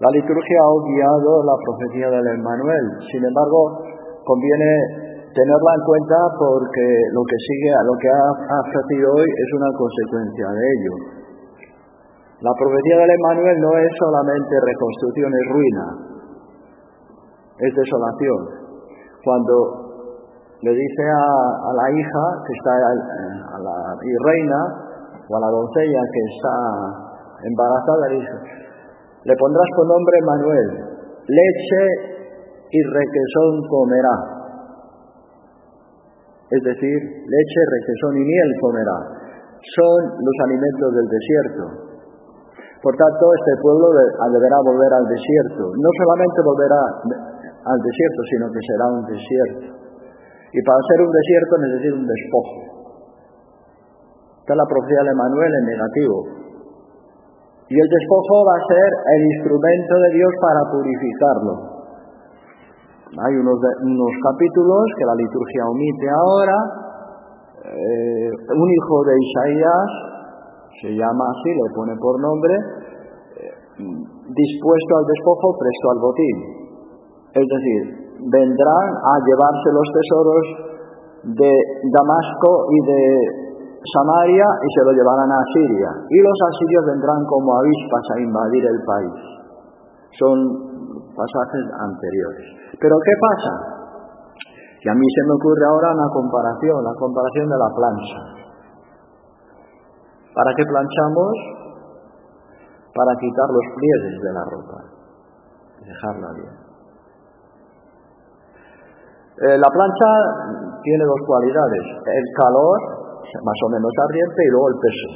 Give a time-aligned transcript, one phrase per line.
[0.00, 2.84] La liturgia ha obviado la profecía del Emmanuel.
[3.12, 3.84] Sin embargo,
[4.24, 9.70] conviene tenerla en cuenta porque lo que sigue lo que ha ofrecido hoy es una
[9.76, 10.94] consecuencia de ello.
[12.40, 15.86] La profecía del Emmanuel no es solamente reconstrucción, es ruina,
[17.60, 18.40] es desolación.
[19.20, 19.54] Cuando
[20.64, 24.60] le dice a, la hija que está a la y reina
[25.28, 26.56] o a la doncella que está
[27.44, 28.60] embarazada, le dice,
[29.24, 30.68] le pondrás por nombre Manuel.
[31.28, 31.84] Leche
[32.70, 34.16] y requesón comerá.
[36.50, 38.98] Es decir, leche, requesón y miel comerá.
[39.60, 41.90] Son los alimentos del desierto.
[42.82, 45.68] Por tanto, este pueblo deberá volver al desierto.
[45.68, 46.82] No solamente volverá
[47.60, 49.68] al desierto, sino que será un desierto.
[50.50, 52.58] Y para ser un desierto necesita un despojo.
[54.40, 56.16] Esta es la profecía de Manuel en negativo.
[57.70, 61.54] Y el despojo va a ser el instrumento de Dios para purificarlo.
[63.14, 66.58] Hay unos, capítulos que la liturgia omite ahora.
[67.70, 69.88] Eh, un hijo de Isaías,
[70.82, 72.54] se llama así, le pone por nombre,
[73.38, 76.38] eh, dispuesto al despojo, presto al botín.
[77.38, 77.82] Es decir,
[78.34, 80.44] vendrán a llevarse los tesoros
[81.38, 81.52] de
[81.86, 83.49] Damasco y de
[83.80, 85.90] Samaria y se lo llevarán a Siria.
[86.08, 89.18] Y los asirios vendrán como avispas a invadir el país.
[90.20, 90.36] Son
[91.16, 92.76] pasajes anteriores.
[92.76, 93.52] Pero ¿qué pasa?
[94.84, 98.20] Que a mí se me ocurre ahora una comparación, la comparación de la plancha.
[100.34, 101.32] ¿Para qué planchamos?
[102.94, 104.78] Para quitar los pliegues de la ropa,
[105.84, 106.54] dejarla bien.
[109.40, 110.08] Eh, la plancha
[110.82, 112.99] tiene dos cualidades, el calor
[113.38, 115.08] más o menos ardiente, y luego el peso.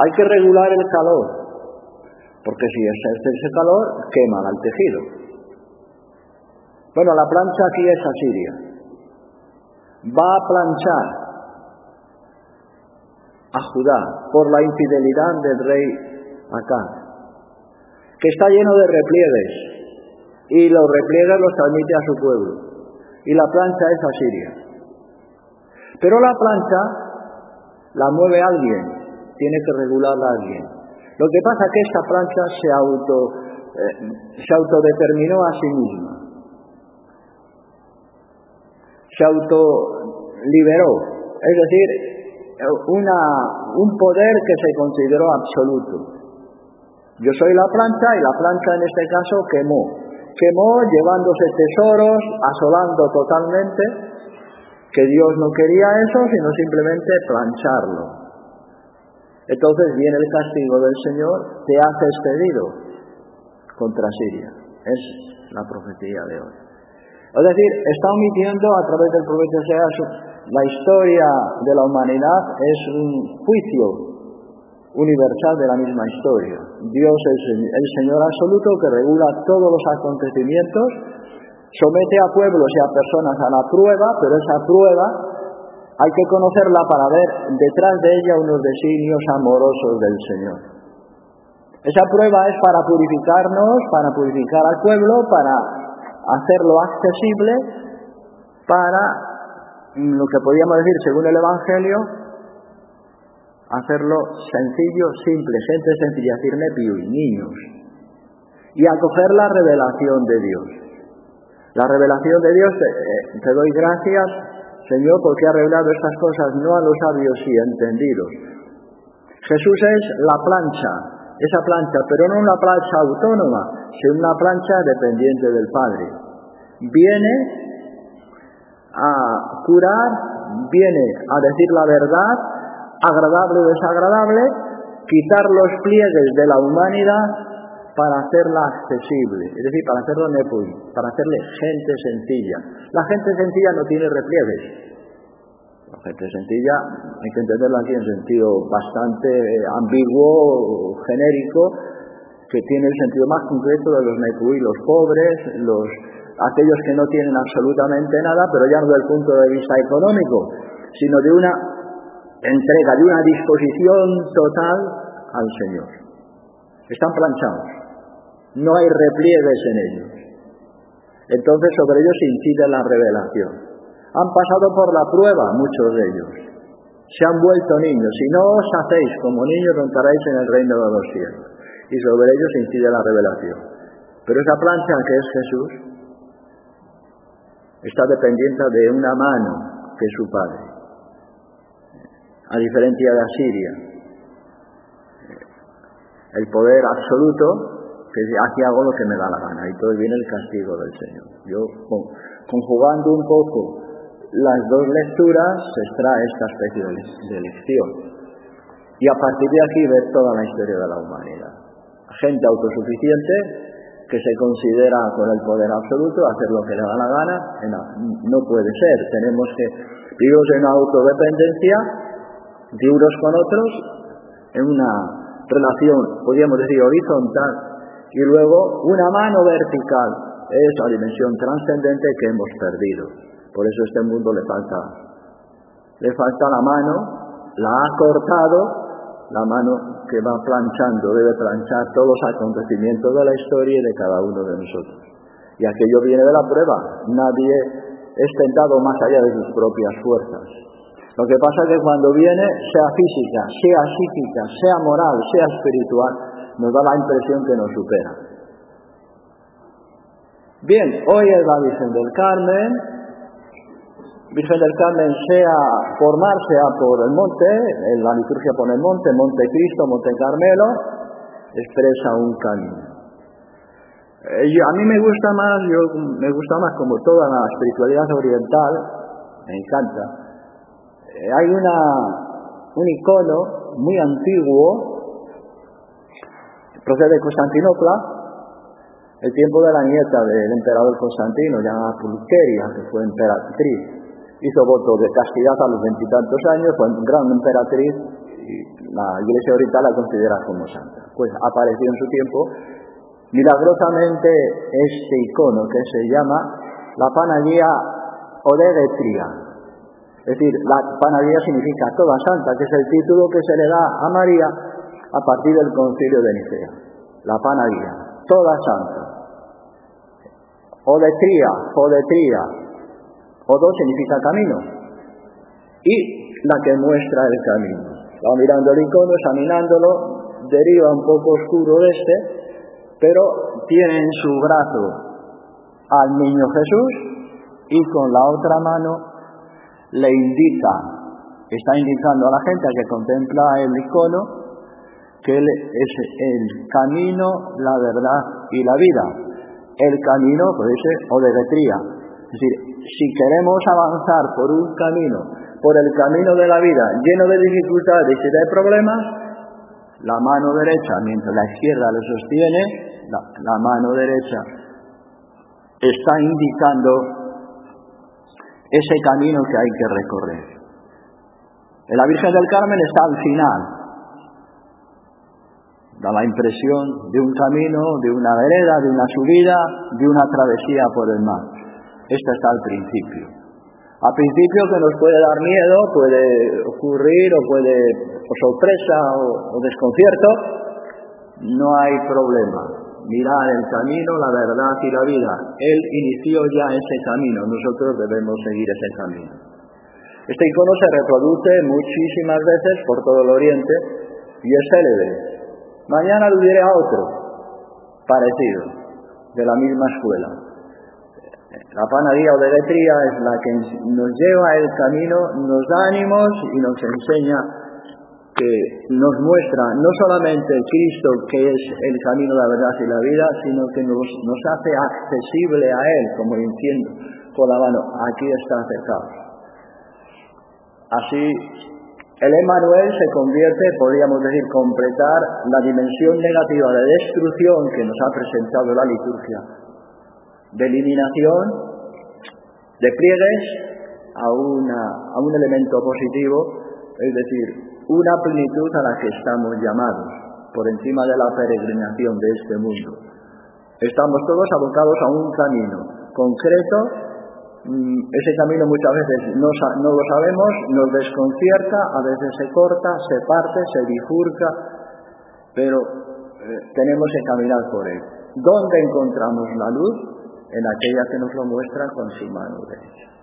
[0.00, 1.24] Hay que regular el calor,
[2.44, 5.00] porque si ejerce ese calor, quema el tejido.
[6.94, 8.52] Bueno, la plancha aquí es asiria.
[10.08, 11.06] Va a planchar
[13.52, 14.00] a Judá
[14.32, 15.86] por la infidelidad del rey
[16.48, 16.82] acá,
[18.18, 19.52] que está lleno de repliegues,
[20.50, 22.52] y los repliegues los transmite a su pueblo.
[23.24, 24.59] Y la plancha es asiria.
[26.00, 27.10] Pero la plancha
[27.94, 28.84] la mueve alguien,
[29.36, 30.64] tiene que regularla alguien.
[30.64, 33.16] Lo que pasa es que esta plancha se auto
[33.70, 33.96] eh,
[34.34, 36.12] se autodeterminó a sí misma.
[39.10, 40.90] Se autoliberó,
[41.38, 41.88] es decir,
[42.60, 45.94] un poder que se consideró absoluto.
[47.20, 49.82] Yo soy la plancha y la plancha en este caso quemó.
[50.34, 54.09] Quemó llevándose tesoros, asolando totalmente
[54.92, 58.04] que Dios no quería eso, sino simplemente plancharlo.
[59.46, 61.36] Entonces viene el castigo del Señor,
[61.66, 62.62] te hace expedido
[63.78, 64.50] contra Siria.
[64.84, 65.00] Es
[65.50, 66.54] la profecía de hoy.
[67.30, 71.28] Es decir, está omitiendo a través del profeta Oseas la historia
[71.62, 74.10] de la humanidad es un juicio
[74.98, 76.58] universal de la misma historia.
[76.90, 80.88] Dios es el Señor absoluto que regula todos los acontecimientos
[81.70, 85.06] somete a pueblos y a personas a la prueba, pero esa prueba
[86.00, 90.58] hay que conocerla para ver detrás de ella unos designios amorosos del Señor.
[91.84, 95.54] Esa prueba es para purificarnos, para purificar al pueblo, para
[96.40, 97.52] hacerlo accesible,
[98.68, 99.02] para
[99.96, 101.96] mm, lo que podríamos decir según el Evangelio,
[103.70, 106.66] hacerlo sencillo, simple, gente sencilla, decirme
[107.06, 107.54] niños,
[108.74, 110.89] y acoger la revelación de Dios.
[111.80, 114.28] La revelación de Dios, eh, te doy gracias,
[114.84, 118.30] Señor, porque ha revelado estas cosas no a los sabios y entendidos.
[119.48, 120.92] Jesús es la plancha,
[121.40, 123.62] esa plancha, pero no una plancha autónoma,
[123.96, 126.04] sino una plancha dependiente del Padre.
[126.84, 127.32] Viene
[128.92, 129.12] a
[129.64, 130.10] curar,
[130.68, 132.34] viene a decir la verdad,
[133.08, 134.42] agradable o desagradable,
[135.08, 137.49] quitar los pliegues de la humanidad
[137.96, 142.58] para hacerla accesible, es decir, para hacerlo nepui, para hacerle gente sencilla.
[142.92, 144.64] La gente sencilla no tiene repliegues.
[145.90, 146.74] La gente sencilla
[147.18, 149.30] hay que entenderla aquí en sentido bastante
[149.82, 151.62] ambiguo, genérico,
[152.46, 155.34] que tiene el sentido más concreto de los nepui, los pobres,
[155.66, 155.86] los
[156.40, 160.38] aquellos que no tienen absolutamente nada, pero ya no desde el punto de vista económico,
[160.94, 161.52] sino de una
[162.40, 164.78] entrega, de una disposición total
[165.36, 165.88] al Señor.
[166.88, 167.79] Están planchados
[168.54, 170.10] no hay repliegues en ellos.
[171.30, 173.52] Entonces sobre ellos incide la revelación.
[174.10, 176.30] Han pasado por la prueba muchos de ellos.
[177.06, 178.10] Se han vuelto niños.
[178.18, 181.46] Si no os hacéis como niños, entraréis en el reino de los cielos.
[181.90, 183.58] y sobre ellos incide la revelación.
[184.26, 185.70] Pero esa plancha que es Jesús
[187.82, 189.52] está dependiente de una mano
[189.98, 190.62] que es su Padre,
[192.46, 193.72] a diferencia de Asiria.
[196.38, 197.79] El poder absoluto
[198.10, 200.92] que aquí hago lo que me da la gana y todo viene el castigo del
[200.98, 201.26] Señor.
[201.46, 201.60] Yo
[202.50, 203.58] conjugando un poco
[204.30, 207.88] las dos lecturas se extrae esta especie de lección
[208.98, 211.54] y a partir de aquí ver toda la historia de la humanidad.
[212.18, 213.34] Gente autosuficiente
[214.10, 217.36] que se considera con el poder absoluto hacer lo que le da la gana,
[218.26, 218.96] no puede ser.
[219.06, 219.66] Tenemos que
[220.18, 221.76] vivir en autodependencia
[222.74, 223.70] de unos con otros
[224.50, 224.90] en una
[225.46, 227.69] relación, podríamos decir, horizontal
[228.12, 230.10] y luego una mano vertical.
[230.50, 233.02] Es la dimensión trascendente que hemos perdido.
[233.54, 234.78] Por eso este mundo le falta,
[236.00, 236.94] le falta la mano,
[237.54, 238.58] la ha cortado,
[239.30, 243.94] la mano que va planchando, debe planchar todos los acontecimientos de la historia y de
[243.94, 244.98] cada uno de nosotros.
[245.58, 246.76] Y aquello viene de la prueba.
[247.14, 247.54] Nadie
[248.10, 250.46] es tentado más allá de sus propias fuerzas.
[251.14, 256.12] Lo que pasa es que cuando viene, sea física, sea psíquica, sea moral, sea espiritual,
[256.60, 258.12] nos da la impresión que nos supera.
[260.60, 262.68] Bien, hoy es la Virgen del Carmen.
[264.36, 265.56] Virgen del Carmen sea
[265.98, 267.48] formar, sea por el monte,
[267.96, 270.66] en la liturgia pone el monte, Monte Cristo, Monte Carmelo,
[271.56, 272.90] expresa un camino.
[274.20, 278.72] Eh, a mí me gusta más, yo me gusta más como toda la espiritualidad oriental,
[279.48, 280.04] me encanta.
[281.08, 281.76] Eh, hay una,
[282.76, 284.89] un icono muy antiguo,
[286.90, 287.94] procede de Constantinopla,
[289.22, 294.00] el tiempo de la nieta del emperador Constantino, llamada Pulqueria, que fue emperatriz
[294.40, 297.92] hizo voto de castidad a los veintitantos años, fue gran emperatriz
[298.40, 298.54] y
[298.88, 301.00] la Iglesia Oriental la considera como santa.
[301.12, 302.38] Pues apareció en su tiempo
[303.36, 304.32] milagrosamente
[304.72, 306.38] este icono que se llama
[306.96, 307.68] la Panagía
[308.48, 309.26] Odegetria.
[310.24, 313.84] Es decir, la Panagía significa toda santa, que es el título que se le da
[313.84, 314.48] a María
[315.12, 316.70] a partir del concilio de Nicea.
[317.24, 317.92] La Panagía,
[318.26, 319.02] toda santa.
[320.84, 322.42] Odetría, Odetría,
[323.50, 324.56] Odo significa camino.
[325.82, 325.96] Y
[326.46, 327.82] la que muestra el camino.
[328.20, 329.88] Va mirando el icono, examinándolo,
[330.46, 332.14] deriva un poco oscuro de este,
[333.00, 333.22] pero
[333.66, 334.82] tiene en su brazo
[335.90, 336.92] al niño Jesús
[337.70, 338.90] y con la otra mano
[339.92, 340.74] le indica,
[341.50, 344.39] está indicando a la gente que contempla el icono
[345.24, 347.26] que él es el camino,
[347.58, 348.20] la verdad
[348.50, 349.04] y la vida.
[349.76, 351.76] El camino, puede ser, o de letría.
[352.24, 355.18] Es decir, si queremos avanzar por un camino,
[355.60, 359.00] por el camino de la vida, lleno de dificultades y de problemas,
[360.00, 362.62] la mano derecha, mientras la izquierda le sostiene,
[363.10, 364.60] la mano derecha
[365.80, 366.90] está indicando
[368.70, 370.44] ese camino que hay que recorrer.
[371.88, 373.79] La Virgen del Carmen está al final.
[376.00, 379.58] Da la impresión de un camino, de una vereda, de una subida,
[380.00, 381.42] de una travesía por el mar.
[382.08, 383.24] Esta está al principio.
[384.00, 386.24] Al principio que nos puede dar miedo, puede
[386.72, 387.76] ocurrir o puede,
[388.16, 390.28] sorpresa o, o desconcierto,
[391.52, 392.62] no hay problema.
[393.04, 395.32] Mirar el camino, la verdad y la vida.
[395.52, 399.32] Él inició ya ese camino, nosotros debemos seguir ese camino.
[400.30, 403.74] Este icono se reproduce muchísimas veces por todo el Oriente
[404.40, 405.29] y es célebre.
[405.90, 407.00] Mañana aludiré a otro,
[408.06, 408.62] parecido,
[409.34, 410.28] de la misma escuela.
[411.50, 413.52] La panadía o de letría es la que
[413.90, 415.18] nos lleva el camino,
[415.50, 417.38] nos da ánimos y nos enseña
[418.38, 418.54] que
[418.94, 423.62] nos muestra no solamente Cristo, que es el camino, la verdad y la vida, sino
[423.74, 426.90] que nos, hace accesible a Él, como diciendo
[427.34, 429.06] con la mano, aquí está acercado.
[430.90, 431.24] Así,
[432.20, 438.10] el Emmanuel se convierte, podríamos decir, completar la dimensión negativa de destrucción que nos ha
[438.12, 439.38] presentado la liturgia,
[440.52, 441.44] de eliminación,
[442.76, 443.42] de pliegues
[444.20, 444.80] a, una,
[445.16, 446.36] a un elemento positivo,
[446.92, 447.46] es decir,
[447.88, 450.10] una plenitud a la que estamos llamados,
[450.52, 452.90] por encima de la peregrinación de este mundo.
[453.80, 455.78] Estamos todos abocados a un camino
[456.12, 457.09] concreto,
[457.60, 459.48] ese camino muchas veces no,
[459.84, 464.48] no, lo sabemos, nos desconcierta, a veces se corta, se parte, se bifurca,
[465.54, 468.00] pero eh, tenemos que caminar por él.
[468.34, 469.96] ¿Dónde encontramos la luz?
[470.50, 473.19] En aquella que nos lo muestra con su mano derecha.